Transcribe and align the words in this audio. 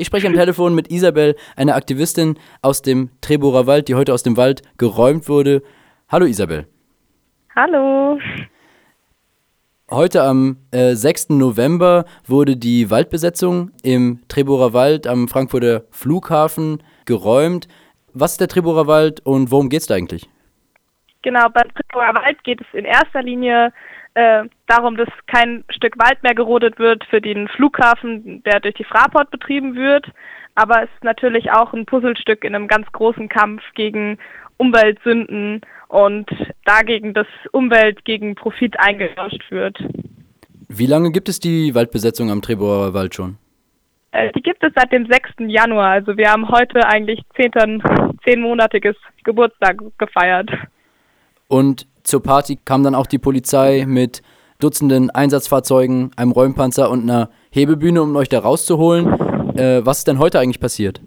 Ich 0.00 0.06
spreche 0.06 0.28
am 0.28 0.32
Telefon 0.32 0.74
mit 0.74 0.90
Isabel, 0.90 1.36
einer 1.56 1.76
Aktivistin 1.76 2.38
aus 2.62 2.80
dem 2.80 3.10
Treborer 3.20 3.66
Wald, 3.66 3.86
die 3.86 3.96
heute 3.96 4.14
aus 4.14 4.22
dem 4.22 4.38
Wald 4.38 4.62
geräumt 4.78 5.28
wurde. 5.28 5.62
Hallo 6.08 6.24
Isabel. 6.24 6.66
Hallo. 7.54 8.18
Heute 9.90 10.22
am 10.22 10.56
äh, 10.70 10.94
6. 10.94 11.28
November 11.28 12.06
wurde 12.26 12.56
die 12.56 12.90
Waldbesetzung 12.90 13.72
im 13.82 14.20
Treborer 14.28 14.72
Wald 14.72 15.06
am 15.06 15.28
Frankfurter 15.28 15.82
Flughafen 15.90 16.82
geräumt. 17.04 17.68
Was 18.14 18.32
ist 18.32 18.40
der 18.40 18.48
Treborer 18.48 18.86
Wald 18.86 19.20
und 19.26 19.50
worum 19.50 19.68
geht 19.68 19.82
es 19.82 19.86
da 19.86 19.96
eigentlich? 19.96 20.30
Genau, 21.20 21.46
beim 21.50 21.68
Treborer 21.74 22.14
Wald 22.14 22.42
geht 22.44 22.62
es 22.62 22.66
in 22.72 22.86
erster 22.86 23.22
Linie 23.22 23.70
äh, 24.14 24.44
darum, 24.66 24.96
dass 24.96 25.08
kein 25.26 25.64
Stück 25.70 25.98
Wald 25.98 26.22
mehr 26.22 26.34
gerodet 26.34 26.78
wird 26.78 27.04
für 27.04 27.20
den 27.20 27.48
Flughafen, 27.48 28.42
der 28.44 28.60
durch 28.60 28.74
die 28.74 28.84
Fraport 28.84 29.30
betrieben 29.30 29.76
wird. 29.76 30.06
Aber 30.54 30.82
es 30.82 30.90
ist 30.94 31.04
natürlich 31.04 31.52
auch 31.52 31.72
ein 31.72 31.86
Puzzlestück 31.86 32.44
in 32.44 32.54
einem 32.54 32.68
ganz 32.68 32.90
großen 32.92 33.28
Kampf 33.28 33.62
gegen 33.74 34.18
Umweltsünden 34.56 35.62
und 35.88 36.28
dagegen, 36.64 37.14
dass 37.14 37.26
Umwelt 37.52 38.04
gegen 38.04 38.34
Profit 38.34 38.78
eingetauscht 38.78 39.50
wird. 39.50 39.78
Wie 40.68 40.86
lange 40.86 41.10
gibt 41.10 41.28
es 41.28 41.40
die 41.40 41.74
Waldbesetzung 41.74 42.30
am 42.30 42.42
Treborer 42.42 42.94
Wald 42.94 43.14
schon? 43.14 43.38
Äh, 44.12 44.30
die 44.32 44.42
gibt 44.42 44.62
es 44.62 44.72
seit 44.74 44.92
dem 44.92 45.06
6. 45.06 45.48
Januar. 45.48 45.90
Also 45.90 46.16
wir 46.16 46.30
haben 46.30 46.48
heute 46.48 46.86
eigentlich 46.86 47.20
zehn, 47.36 47.82
zehnmonatiges 48.24 48.96
Geburtstag 49.24 49.78
gefeiert. 49.98 50.50
Und 51.48 51.86
zur 52.10 52.22
Party 52.22 52.58
kam 52.64 52.82
dann 52.82 52.94
auch 52.94 53.06
die 53.06 53.18
Polizei 53.18 53.84
mit 53.86 54.22
Dutzenden 54.58 55.10
Einsatzfahrzeugen, 55.10 56.10
einem 56.16 56.32
Räumpanzer 56.32 56.90
und 56.90 57.04
einer 57.04 57.30
Hebebühne, 57.50 58.02
um 58.02 58.14
euch 58.16 58.28
da 58.28 58.40
rauszuholen. 58.40 59.06
Äh, 59.56 59.86
was 59.86 59.98
ist 59.98 60.08
denn 60.08 60.18
heute 60.18 60.38
eigentlich 60.38 60.60
passiert? 60.60 61.00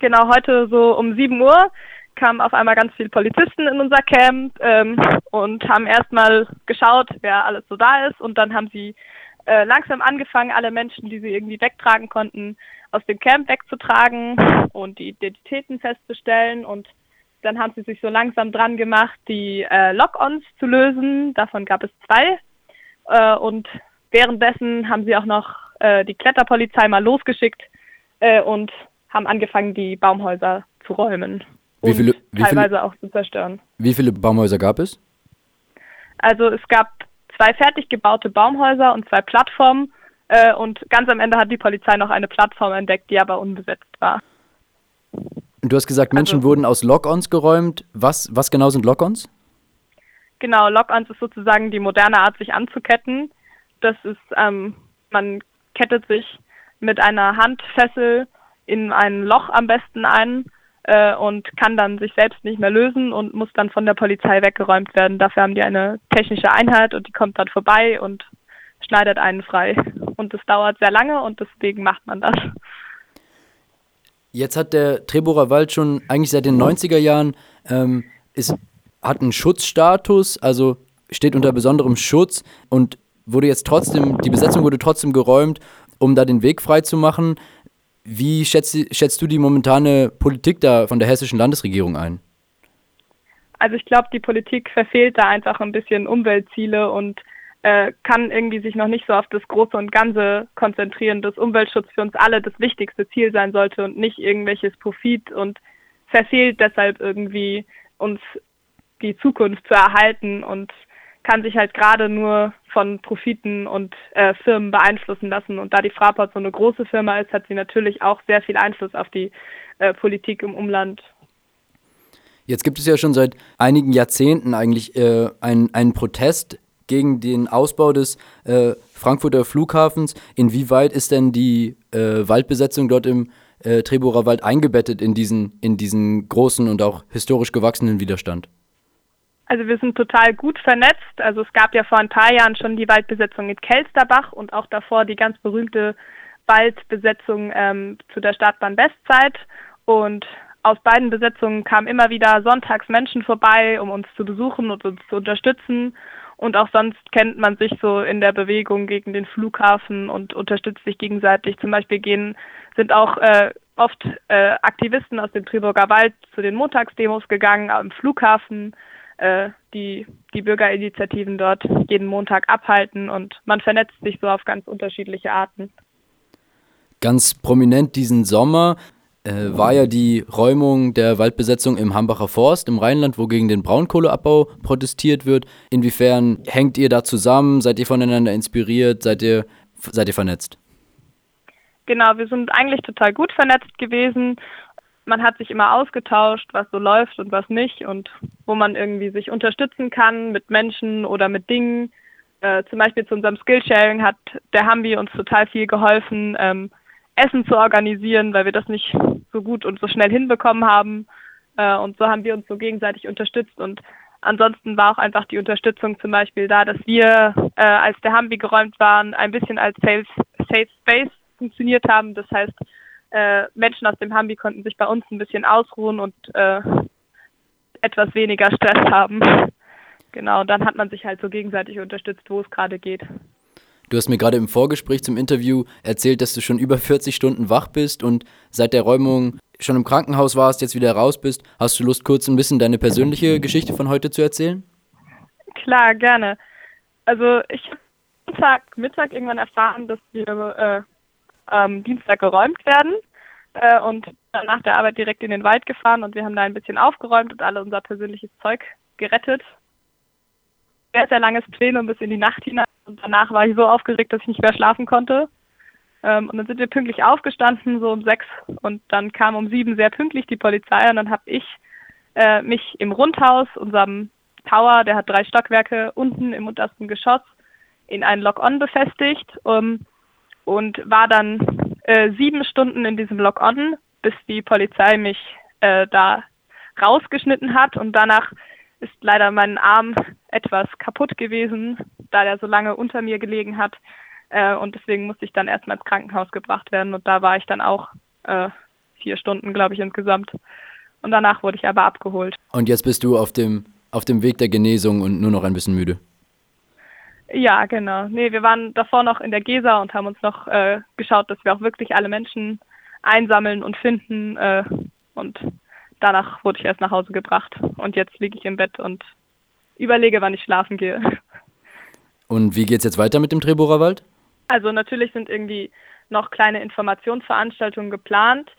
Genau, 0.00 0.28
heute 0.34 0.68
so 0.68 0.96
um 0.96 1.16
7 1.16 1.38
Uhr 1.40 1.70
kamen 2.14 2.40
auf 2.40 2.54
einmal 2.54 2.74
ganz 2.74 2.94
viele 2.96 3.10
Polizisten 3.10 3.68
in 3.68 3.80
unser 3.80 3.98
Camp 3.98 4.56
ähm, 4.60 4.98
und 5.32 5.68
haben 5.68 5.86
erstmal 5.86 6.46
geschaut, 6.64 7.10
wer 7.20 7.44
alles 7.44 7.64
so 7.68 7.76
da 7.76 8.06
ist 8.06 8.20
und 8.20 8.38
dann 8.38 8.54
haben 8.54 8.70
sie 8.72 8.94
äh, 9.44 9.64
langsam 9.64 10.00
angefangen, 10.00 10.50
alle 10.50 10.70
Menschen, 10.70 11.10
die 11.10 11.20
sie 11.20 11.34
irgendwie 11.34 11.60
wegtragen 11.60 12.08
konnten, 12.08 12.56
aus 12.90 13.04
dem 13.06 13.18
Camp 13.18 13.48
wegzutragen 13.48 14.36
und 14.72 14.98
die 14.98 15.08
Identitäten 15.08 15.78
festzustellen 15.78 16.64
und 16.64 16.88
dann 17.46 17.58
haben 17.58 17.72
sie 17.76 17.82
sich 17.82 18.00
so 18.00 18.08
langsam 18.08 18.52
dran 18.52 18.76
gemacht, 18.76 19.18
die 19.28 19.62
äh, 19.70 19.92
Lock-ons 19.92 20.44
zu 20.58 20.66
lösen. 20.66 21.32
Davon 21.34 21.64
gab 21.64 21.84
es 21.84 21.90
zwei. 22.06 22.38
Äh, 23.08 23.36
und 23.36 23.68
währenddessen 24.10 24.88
haben 24.88 25.04
sie 25.04 25.16
auch 25.16 25.24
noch 25.24 25.54
äh, 25.78 26.04
die 26.04 26.14
Kletterpolizei 26.14 26.88
mal 26.88 27.02
losgeschickt 27.02 27.62
äh, 28.20 28.42
und 28.42 28.72
haben 29.10 29.26
angefangen, 29.26 29.74
die 29.74 29.96
Baumhäuser 29.96 30.64
zu 30.86 30.92
räumen. 30.94 31.44
Wie 31.82 31.94
viele, 31.94 32.14
wie 32.32 32.42
teilweise 32.42 32.68
viele, 32.68 32.82
auch 32.82 32.96
zu 32.96 33.08
zerstören. 33.10 33.60
Wie 33.78 33.94
viele 33.94 34.10
Baumhäuser 34.10 34.58
gab 34.58 34.80
es? 34.80 35.00
Also 36.18 36.48
es 36.48 36.66
gab 36.68 36.88
zwei 37.36 37.54
fertig 37.54 37.88
gebaute 37.88 38.28
Baumhäuser 38.28 38.92
und 38.92 39.08
zwei 39.08 39.20
Plattformen. 39.20 39.92
Äh, 40.28 40.52
und 40.54 40.80
ganz 40.90 41.08
am 41.08 41.20
Ende 41.20 41.38
hat 41.38 41.52
die 41.52 41.58
Polizei 41.58 41.96
noch 41.96 42.10
eine 42.10 42.26
Plattform 42.26 42.72
entdeckt, 42.72 43.08
die 43.10 43.20
aber 43.20 43.38
unbesetzt 43.38 44.00
war. 44.00 44.20
Du 45.62 45.76
hast 45.76 45.86
gesagt, 45.86 46.12
Menschen 46.12 46.36
also, 46.36 46.48
wurden 46.48 46.64
aus 46.64 46.82
Lock-ons 46.82 47.30
geräumt. 47.30 47.84
Was, 47.92 48.28
was 48.32 48.50
genau 48.50 48.70
sind 48.70 48.84
Lock-ons? 48.84 49.28
Genau, 50.38 50.68
Lock-ons 50.68 51.08
ist 51.10 51.18
sozusagen 51.18 51.70
die 51.70 51.78
moderne 51.78 52.18
Art, 52.18 52.36
sich 52.38 52.52
anzuketten. 52.52 53.30
Das 53.80 53.96
ist, 54.04 54.20
ähm, 54.36 54.74
man 55.10 55.40
kettet 55.74 56.06
sich 56.06 56.24
mit 56.80 57.02
einer 57.02 57.36
Handfessel 57.36 58.28
in 58.66 58.92
ein 58.92 59.22
Loch 59.22 59.48
am 59.50 59.66
besten 59.66 60.04
ein 60.04 60.44
äh, 60.82 61.14
und 61.14 61.48
kann 61.56 61.76
dann 61.76 61.98
sich 61.98 62.12
selbst 62.16 62.42
nicht 62.44 62.58
mehr 62.58 62.70
lösen 62.70 63.12
und 63.12 63.34
muss 63.34 63.48
dann 63.54 63.70
von 63.70 63.86
der 63.86 63.94
Polizei 63.94 64.42
weggeräumt 64.42 64.94
werden. 64.94 65.18
Dafür 65.18 65.44
haben 65.44 65.54
die 65.54 65.62
eine 65.62 66.00
technische 66.14 66.52
Einheit 66.52 66.94
und 66.94 67.06
die 67.06 67.12
kommt 67.12 67.38
dann 67.38 67.48
vorbei 67.48 68.00
und 68.00 68.24
schneidet 68.86 69.18
einen 69.18 69.42
frei. 69.42 69.76
Und 70.16 70.34
das 70.34 70.40
dauert 70.46 70.78
sehr 70.78 70.90
lange 70.90 71.22
und 71.22 71.40
deswegen 71.40 71.82
macht 71.82 72.06
man 72.06 72.20
das. 72.20 72.36
Jetzt 74.32 74.56
hat 74.56 74.72
der 74.72 75.06
Treborer 75.06 75.50
Wald 75.50 75.72
schon 75.72 76.02
eigentlich 76.08 76.30
seit 76.30 76.46
den 76.46 76.60
90er 76.60 76.98
Jahren 76.98 77.36
ähm, 77.68 78.04
ist, 78.34 78.54
hat 79.02 79.20
einen 79.20 79.32
Schutzstatus, 79.32 80.38
also 80.38 80.76
steht 81.10 81.34
unter 81.34 81.52
besonderem 81.52 81.96
Schutz 81.96 82.42
und 82.68 82.98
wurde 83.24 83.46
jetzt 83.46 83.66
trotzdem, 83.66 84.18
die 84.18 84.30
Besetzung 84.30 84.62
wurde 84.62 84.78
trotzdem 84.78 85.12
geräumt, 85.12 85.60
um 85.98 86.14
da 86.14 86.24
den 86.24 86.42
Weg 86.42 86.60
frei 86.60 86.80
zu 86.80 86.96
machen. 86.96 87.36
Wie 88.04 88.44
schätzt, 88.44 88.76
schätzt 88.94 89.20
du 89.20 89.26
die 89.26 89.38
momentane 89.38 90.10
Politik 90.10 90.60
da 90.60 90.86
von 90.86 90.98
der 90.98 91.08
hessischen 91.08 91.38
Landesregierung 91.38 91.96
ein? 91.96 92.20
Also 93.58 93.76
ich 93.76 93.84
glaube, 93.84 94.08
die 94.12 94.20
Politik 94.20 94.70
verfehlt 94.70 95.18
da 95.18 95.28
einfach 95.28 95.60
ein 95.60 95.72
bisschen 95.72 96.06
Umweltziele 96.06 96.90
und 96.90 97.20
äh, 97.62 97.92
kann 98.02 98.30
irgendwie 98.30 98.60
sich 98.60 98.74
noch 98.74 98.88
nicht 98.88 99.06
so 99.06 99.12
auf 99.12 99.26
das 99.30 99.42
Große 99.48 99.76
und 99.76 99.92
Ganze 99.92 100.48
konzentrieren, 100.54 101.22
dass 101.22 101.36
Umweltschutz 101.38 101.86
für 101.94 102.02
uns 102.02 102.14
alle 102.14 102.40
das 102.40 102.54
wichtigste 102.58 103.08
Ziel 103.08 103.32
sein 103.32 103.52
sollte 103.52 103.84
und 103.84 103.96
nicht 103.96 104.18
irgendwelches 104.18 104.76
Profit 104.76 105.32
und 105.32 105.58
verfehlt 106.06 106.60
deshalb 106.60 107.00
irgendwie 107.00 107.66
uns 107.98 108.20
die 109.02 109.16
Zukunft 109.18 109.66
zu 109.66 109.74
erhalten 109.74 110.44
und 110.44 110.72
kann 111.22 111.42
sich 111.42 111.56
halt 111.56 111.74
gerade 111.74 112.08
nur 112.08 112.52
von 112.72 113.00
Profiten 113.00 113.66
und 113.66 113.94
äh, 114.12 114.34
Firmen 114.44 114.70
beeinflussen 114.70 115.28
lassen. 115.28 115.58
Und 115.58 115.74
da 115.74 115.78
die 115.78 115.90
Fraport 115.90 116.32
so 116.32 116.38
eine 116.38 116.52
große 116.52 116.86
Firma 116.86 117.18
ist, 117.18 117.32
hat 117.32 117.46
sie 117.48 117.54
natürlich 117.54 118.00
auch 118.00 118.20
sehr 118.28 118.42
viel 118.42 118.56
Einfluss 118.56 118.94
auf 118.94 119.08
die 119.10 119.32
äh, 119.78 119.92
Politik 119.92 120.42
im 120.42 120.54
Umland. 120.54 121.02
Jetzt 122.46 122.62
gibt 122.62 122.78
es 122.78 122.86
ja 122.86 122.96
schon 122.96 123.12
seit 123.12 123.36
einigen 123.58 123.92
Jahrzehnten 123.92 124.54
eigentlich 124.54 124.94
äh, 124.94 125.30
einen, 125.40 125.74
einen 125.74 125.94
Protest 125.94 126.60
gegen 126.86 127.20
den 127.20 127.48
Ausbau 127.48 127.92
des 127.92 128.16
äh, 128.44 128.72
Frankfurter 128.92 129.44
Flughafens. 129.44 130.14
Inwieweit 130.34 130.92
ist 130.92 131.10
denn 131.10 131.32
die 131.32 131.76
äh, 131.92 132.28
Waldbesetzung 132.28 132.88
dort 132.88 133.06
im 133.06 133.30
äh, 133.64 133.82
Treborer 133.82 134.26
Wald 134.26 134.42
eingebettet 134.44 135.00
in 135.02 135.14
diesen, 135.14 135.58
in 135.60 135.76
diesen 135.76 136.28
großen 136.28 136.68
und 136.68 136.82
auch 136.82 137.04
historisch 137.10 137.52
gewachsenen 137.52 138.00
Widerstand? 138.00 138.48
Also 139.46 139.66
wir 139.68 139.78
sind 139.78 139.96
total 139.96 140.34
gut 140.34 140.58
vernetzt. 140.58 141.18
Also 141.18 141.42
es 141.42 141.52
gab 141.52 141.74
ja 141.74 141.84
vor 141.84 141.98
ein 141.98 142.08
paar 142.08 142.32
Jahren 142.32 142.56
schon 142.56 142.76
die 142.76 142.88
Waldbesetzung 142.88 143.48
in 143.48 143.56
Kelsterbach 143.56 144.32
und 144.32 144.52
auch 144.52 144.66
davor 144.66 145.04
die 145.04 145.16
ganz 145.16 145.38
berühmte 145.38 145.94
Waldbesetzung 146.46 147.52
ähm, 147.54 147.98
zu 148.12 148.20
der 148.20 148.34
Startbahn 148.34 148.76
Westzeit. 148.76 149.38
Und 149.84 150.26
aus 150.64 150.78
beiden 150.82 151.10
Besetzungen 151.10 151.62
kamen 151.62 151.86
immer 151.86 152.10
wieder 152.10 152.42
sonntags 152.42 152.88
Menschen 152.88 153.22
vorbei, 153.22 153.80
um 153.80 153.90
uns 153.90 154.08
zu 154.16 154.24
besuchen 154.24 154.70
und 154.72 154.84
uns 154.84 155.00
zu 155.08 155.16
unterstützen. 155.16 155.96
Und 156.36 156.56
auch 156.56 156.68
sonst 156.72 157.00
kennt 157.12 157.38
man 157.38 157.56
sich 157.56 157.72
so 157.80 158.00
in 158.00 158.20
der 158.20 158.32
Bewegung 158.32 158.86
gegen 158.86 159.12
den 159.12 159.24
Flughafen 159.24 160.10
und 160.10 160.34
unterstützt 160.34 160.84
sich 160.84 160.98
gegenseitig. 160.98 161.56
Zum 161.58 161.70
Beispiel 161.70 161.98
gehen, 161.98 162.36
sind 162.76 162.92
auch 162.92 163.16
äh, 163.18 163.52
oft 163.76 164.04
äh, 164.28 164.56
Aktivisten 164.62 165.18
aus 165.18 165.32
dem 165.32 165.46
Triburger 165.46 165.88
Wald 165.88 166.12
zu 166.34 166.42
den 166.42 166.54
Montagsdemos 166.54 167.26
gegangen 167.28 167.70
am 167.70 167.90
Flughafen, 167.90 168.74
äh, 169.18 169.50
die 169.72 170.06
die 170.34 170.42
Bürgerinitiativen 170.42 171.38
dort 171.38 171.64
jeden 171.88 172.06
Montag 172.06 172.48
abhalten 172.48 173.08
und 173.08 173.34
man 173.46 173.60
vernetzt 173.60 173.98
sich 174.02 174.18
so 174.20 174.28
auf 174.28 174.44
ganz 174.44 174.66
unterschiedliche 174.66 175.32
Arten. 175.32 175.72
Ganz 177.00 177.34
prominent 177.34 177.96
diesen 177.96 178.24
Sommer 178.24 178.76
äh, 179.26 179.56
war 179.56 179.72
ja 179.72 179.86
die 179.86 180.24
Räumung 180.36 180.94
der 180.94 181.18
Waldbesetzung 181.18 181.76
im 181.76 181.94
Hambacher 181.94 182.28
Forst 182.28 182.68
im 182.68 182.78
Rheinland, 182.78 183.18
wo 183.18 183.26
gegen 183.26 183.48
den 183.48 183.62
Braunkohleabbau 183.62 184.48
protestiert 184.62 185.26
wird. 185.26 185.46
Inwiefern 185.70 186.38
hängt 186.46 186.78
ihr 186.78 186.88
da 186.88 187.02
zusammen? 187.02 187.60
Seid 187.60 187.78
ihr 187.78 187.86
voneinander 187.86 188.32
inspiriert? 188.32 189.02
Seid 189.02 189.22
ihr, 189.22 189.44
seid 189.74 190.08
ihr 190.08 190.14
vernetzt? 190.14 190.58
Genau, 191.86 192.16
wir 192.16 192.26
sind 192.28 192.50
eigentlich 192.52 192.82
total 192.82 193.12
gut 193.12 193.32
vernetzt 193.32 193.76
gewesen. 193.78 194.36
Man 195.04 195.22
hat 195.22 195.38
sich 195.38 195.50
immer 195.50 195.74
ausgetauscht, 195.74 196.48
was 196.52 196.66
so 196.72 196.78
läuft 196.78 197.18
und 197.18 197.30
was 197.30 197.48
nicht 197.48 197.84
und 197.84 198.10
wo 198.44 198.54
man 198.54 198.74
irgendwie 198.74 199.10
sich 199.10 199.30
unterstützen 199.30 199.90
kann 199.90 200.32
mit 200.32 200.50
Menschen 200.50 201.04
oder 201.04 201.28
mit 201.28 201.48
Dingen. 201.48 201.92
Äh, 202.40 202.64
zum 202.70 202.80
Beispiel 202.80 203.06
zu 203.06 203.14
unserem 203.14 203.36
Skillsharing 203.36 204.02
hat 204.02 204.16
der 204.52 204.66
Hambi 204.66 204.96
uns 204.96 205.10
total 205.12 205.46
viel 205.46 205.66
geholfen. 205.66 206.36
Ähm, 206.38 206.70
Essen 207.16 207.46
zu 207.46 207.56
organisieren, 207.56 208.32
weil 208.32 208.44
wir 208.44 208.52
das 208.52 208.68
nicht 208.68 208.94
so 209.32 209.42
gut 209.42 209.64
und 209.64 209.80
so 209.80 209.88
schnell 209.88 210.10
hinbekommen 210.10 210.64
haben. 210.64 211.06
Äh, 211.56 211.76
und 211.76 211.96
so 211.96 212.06
haben 212.06 212.24
wir 212.24 212.34
uns 212.34 212.46
so 212.46 212.56
gegenseitig 212.56 213.08
unterstützt. 213.08 213.58
Und 213.58 213.80
ansonsten 214.20 214.76
war 214.76 214.92
auch 214.92 214.98
einfach 214.98 215.24
die 215.24 215.38
Unterstützung 215.38 215.98
zum 215.98 216.10
Beispiel 216.10 216.46
da, 216.46 216.64
dass 216.64 216.78
wir, 216.86 217.34
äh, 217.56 217.64
als 217.64 217.98
der 218.02 218.12
Hambi 218.12 218.36
geräumt 218.36 218.78
waren, 218.78 219.14
ein 219.14 219.30
bisschen 219.30 219.58
als 219.58 219.76
Safe, 219.82 220.04
Space 220.82 221.10
funktioniert 221.38 221.84
haben. 221.88 222.14
Das 222.14 222.30
heißt, 222.30 222.54
äh, 223.10 223.44
Menschen 223.54 223.86
aus 223.86 223.98
dem 223.98 224.14
Hambi 224.14 224.36
konnten 224.36 224.62
sich 224.62 224.76
bei 224.76 224.86
uns 224.86 225.04
ein 225.10 225.18
bisschen 225.18 225.44
ausruhen 225.44 226.00
und 226.00 226.14
äh, 226.34 226.60
etwas 227.80 228.14
weniger 228.14 228.50
Stress 228.52 228.90
haben. 228.90 229.20
Genau, 230.12 230.44
dann 230.44 230.64
hat 230.64 230.76
man 230.76 230.88
sich 230.90 231.04
halt 231.04 231.20
so 231.20 231.28
gegenseitig 231.28 231.78
unterstützt, 231.78 232.28
wo 232.28 232.40
es 232.40 232.50
gerade 232.50 232.78
geht. 232.78 233.02
Du 233.88 233.96
hast 233.96 234.08
mir 234.08 234.18
gerade 234.18 234.36
im 234.36 234.48
Vorgespräch 234.48 235.04
zum 235.04 235.16
Interview 235.16 235.64
erzählt, 235.84 236.20
dass 236.20 236.34
du 236.34 236.40
schon 236.40 236.58
über 236.58 236.78
40 236.78 237.14
Stunden 237.14 237.50
wach 237.50 237.68
bist 237.68 238.02
und 238.02 238.24
seit 238.50 238.72
der 238.72 238.82
Räumung 238.82 239.38
schon 239.60 239.76
im 239.76 239.84
Krankenhaus 239.84 240.34
warst, 240.34 240.60
jetzt 240.60 240.74
wieder 240.74 240.92
raus 240.92 241.20
bist. 241.20 241.42
Hast 241.58 241.78
du 241.78 241.84
Lust, 241.84 242.04
kurz 242.04 242.26
ein 242.26 242.36
bisschen 242.36 242.58
deine 242.58 242.78
persönliche 242.78 243.38
Geschichte 243.40 243.72
von 243.74 243.88
heute 243.88 244.10
zu 244.10 244.22
erzählen? 244.22 244.64
Klar, 245.54 245.94
gerne. 245.94 246.36
Also 247.04 247.42
ich 247.48 247.62
habe 247.70 247.78
Montag 248.26 248.76
Mittag 248.76 249.12
irgendwann 249.12 249.38
erfahren, 249.38 249.88
dass 249.88 249.98
wir 250.12 250.26
äh, 250.26 250.82
am 251.46 251.82
Dienstag 251.84 252.20
geräumt 252.20 252.64
werden 252.66 252.94
äh, 253.54 253.80
und 253.80 254.06
nach 254.32 254.62
der 254.62 254.76
Arbeit 254.76 254.98
direkt 254.98 255.22
in 255.22 255.30
den 255.30 255.44
Wald 255.44 255.64
gefahren 255.64 256.02
und 256.02 256.14
wir 256.14 256.24
haben 256.24 256.36
da 256.36 256.42
ein 256.42 256.54
bisschen 256.54 256.76
aufgeräumt 256.76 257.32
und 257.32 257.40
alle 257.40 257.62
unser 257.62 257.80
persönliches 257.80 258.30
Zeug 258.42 258.62
gerettet. 258.98 259.42
Sehr, 260.92 261.08
sehr 261.08 261.20
langes 261.20 261.44
Plenum 261.52 261.86
bis 261.86 262.00
in 262.00 262.10
die 262.10 262.18
Nacht 262.18 262.44
hinein 262.44 262.65
und 262.86 263.02
danach 263.02 263.30
war 263.30 263.46
ich 263.46 263.56
so 263.56 263.66
aufgeregt, 263.66 264.12
dass 264.12 264.20
ich 264.22 264.28
nicht 264.28 264.42
mehr 264.42 264.54
schlafen 264.54 264.86
konnte. 264.86 265.28
Ähm, 266.02 266.30
und 266.30 266.36
dann 266.36 266.46
sind 266.46 266.58
wir 266.58 266.68
pünktlich 266.68 267.02
aufgestanden, 267.02 267.80
so 267.80 267.90
um 267.90 268.02
sechs. 268.02 268.26
Und 268.62 268.82
dann 268.88 269.12
kam 269.12 269.34
um 269.34 269.48
sieben 269.48 269.76
sehr 269.76 269.90
pünktlich 269.90 270.26
die 270.26 270.36
Polizei. 270.36 270.88
Und 270.88 270.96
dann 270.96 271.10
habe 271.10 271.22
ich 271.26 271.44
äh, 272.14 272.42
mich 272.42 272.62
im 272.78 272.92
Rundhaus, 272.92 273.48
unserem 273.56 274.10
Tower, 274.48 274.84
der 274.84 274.96
hat 274.96 275.08
drei 275.08 275.24
Stockwerke, 275.24 275.92
unten 275.92 276.32
im 276.32 276.46
untersten 276.46 276.88
Geschoss 276.88 277.22
in 277.88 278.04
einen 278.04 278.22
Lock-on 278.22 278.58
befestigt 278.58 279.38
um, 279.42 279.80
und 280.44 280.80
war 280.84 281.08
dann 281.08 281.40
äh, 281.82 282.12
sieben 282.12 282.44
Stunden 282.44 282.84
in 282.84 282.96
diesem 282.96 283.18
Lock-on, 283.18 283.76
bis 284.02 284.14
die 284.28 284.42
Polizei 284.42 284.96
mich 284.96 285.18
äh, 285.60 285.86
da 285.88 286.22
rausgeschnitten 286.80 287.54
hat. 287.54 287.76
Und 287.76 287.92
danach 287.92 288.32
ist 288.80 288.92
leider 289.00 289.30
mein 289.30 289.58
Arm 289.58 289.94
etwas 290.28 290.68
kaputt 290.78 291.16
gewesen, 291.16 291.78
da 292.10 292.24
der 292.24 292.38
so 292.38 292.46
lange 292.46 292.76
unter 292.76 293.02
mir 293.02 293.18
gelegen 293.18 293.58
hat. 293.58 293.74
Äh, 294.28 294.54
und 294.54 294.74
deswegen 294.74 295.06
musste 295.06 295.24
ich 295.24 295.32
dann 295.32 295.48
erstmal 295.48 295.76
ins 295.76 295.84
Krankenhaus 295.84 296.30
gebracht 296.30 296.72
werden. 296.72 296.94
Und 296.94 297.06
da 297.06 297.22
war 297.22 297.36
ich 297.36 297.46
dann 297.46 297.60
auch 297.60 297.88
äh, 298.24 298.48
vier 298.96 299.16
Stunden, 299.16 299.52
glaube 299.52 299.74
ich, 299.74 299.80
insgesamt. 299.80 300.32
Und 301.02 301.10
danach 301.10 301.42
wurde 301.42 301.56
ich 301.56 301.66
aber 301.66 301.84
abgeholt. 301.84 302.34
Und 302.52 302.68
jetzt 302.68 302.82
bist 302.82 303.04
du 303.04 303.16
auf 303.16 303.32
dem, 303.32 303.64
auf 303.90 304.04
dem 304.04 304.22
Weg 304.22 304.38
der 304.38 304.48
Genesung 304.48 305.02
und 305.02 305.20
nur 305.20 305.30
noch 305.30 305.44
ein 305.44 305.52
bisschen 305.52 305.74
müde. 305.74 305.98
Ja, 307.32 307.66
genau. 307.66 308.08
Nee, 308.08 308.32
wir 308.32 308.42
waren 308.42 308.72
davor 308.74 309.02
noch 309.02 309.20
in 309.20 309.30
der 309.30 309.40
Gesa 309.40 309.80
und 309.80 309.94
haben 309.94 310.06
uns 310.06 310.20
noch 310.22 310.46
äh, 310.46 310.80
geschaut, 310.96 311.28
dass 311.30 311.38
wir 311.44 311.54
auch 311.54 311.60
wirklich 311.60 311.94
alle 311.94 312.08
Menschen 312.08 312.60
einsammeln 313.02 313.62
und 313.62 313.76
finden. 313.76 314.36
Äh, 314.36 314.64
und 315.14 315.38
danach 316.00 316.44
wurde 316.44 316.60
ich 316.60 316.64
erst 316.64 316.80
nach 316.80 316.90
Hause 316.90 317.12
gebracht. 317.12 317.54
Und 317.76 317.96
jetzt 317.96 318.18
liege 318.20 318.38
ich 318.38 318.44
im 318.44 318.56
Bett 318.56 318.78
und 318.78 319.04
überlege, 319.76 320.20
wann 320.20 320.34
ich 320.34 320.42
schlafen 320.42 320.76
gehe. 320.76 321.00
Und 322.28 322.56
wie 322.56 322.66
geht's 322.66 322.84
jetzt 322.84 322.98
weiter 322.98 323.20
mit 323.20 323.32
dem 323.32 323.40
Treborer 323.40 323.80
Wald? 323.80 324.02
Also 324.48 324.72
natürlich 324.72 325.12
sind 325.12 325.28
irgendwie 325.28 325.70
noch 326.08 326.30
kleine 326.30 326.62
Informationsveranstaltungen 326.62 327.90
geplant. 327.90 328.50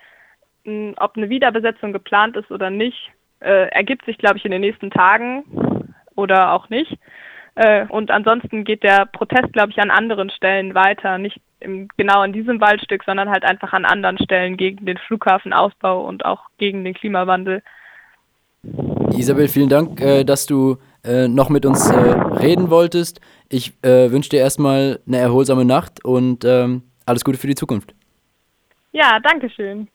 Hm, 0.65 0.95
ob 0.97 1.17
eine 1.17 1.29
Wiederbesetzung 1.29 1.93
geplant 1.93 2.35
ist 2.35 2.51
oder 2.51 2.69
nicht, 2.69 3.11
äh, 3.39 3.69
ergibt 3.69 4.05
sich, 4.05 4.17
glaube 4.17 4.37
ich, 4.37 4.45
in 4.45 4.51
den 4.51 4.61
nächsten 4.61 4.91
Tagen 4.91 5.43
oder 6.15 6.53
auch 6.53 6.69
nicht. 6.69 6.97
Äh, 7.55 7.87
und 7.87 8.11
ansonsten 8.11 8.63
geht 8.63 8.83
der 8.83 9.05
Protest, 9.05 9.53
glaube 9.53 9.71
ich, 9.71 9.79
an 9.79 9.89
anderen 9.89 10.29
Stellen 10.29 10.75
weiter. 10.75 11.17
Nicht 11.17 11.39
im, 11.59 11.87
genau 11.97 12.23
in 12.23 12.33
diesem 12.33 12.61
Waldstück, 12.61 13.03
sondern 13.03 13.29
halt 13.29 13.43
einfach 13.43 13.73
an 13.73 13.85
anderen 13.85 14.17
Stellen 14.19 14.57
gegen 14.57 14.85
den 14.85 14.97
Flughafenausbau 14.97 16.05
und 16.05 16.25
auch 16.25 16.41
gegen 16.57 16.83
den 16.83 16.93
Klimawandel. 16.93 17.63
Isabel, 19.11 19.47
vielen 19.47 19.69
Dank, 19.69 20.01
äh, 20.01 20.23
dass 20.23 20.45
du 20.45 20.77
äh, 21.03 21.27
noch 21.27 21.49
mit 21.49 21.65
uns 21.65 21.89
äh, 21.89 21.95
reden 21.95 22.69
wolltest. 22.69 23.21
Ich 23.49 23.73
äh, 23.83 24.11
wünsche 24.11 24.29
dir 24.29 24.39
erstmal 24.39 24.99
eine 25.07 25.17
erholsame 25.17 25.65
Nacht 25.65 26.03
und 26.03 26.43
ähm, 26.45 26.83
alles 27.05 27.23
Gute 27.23 27.37
für 27.37 27.47
die 27.47 27.55
Zukunft. 27.55 27.93
Ja, 28.91 29.19
danke 29.19 29.49
schön. 29.49 29.85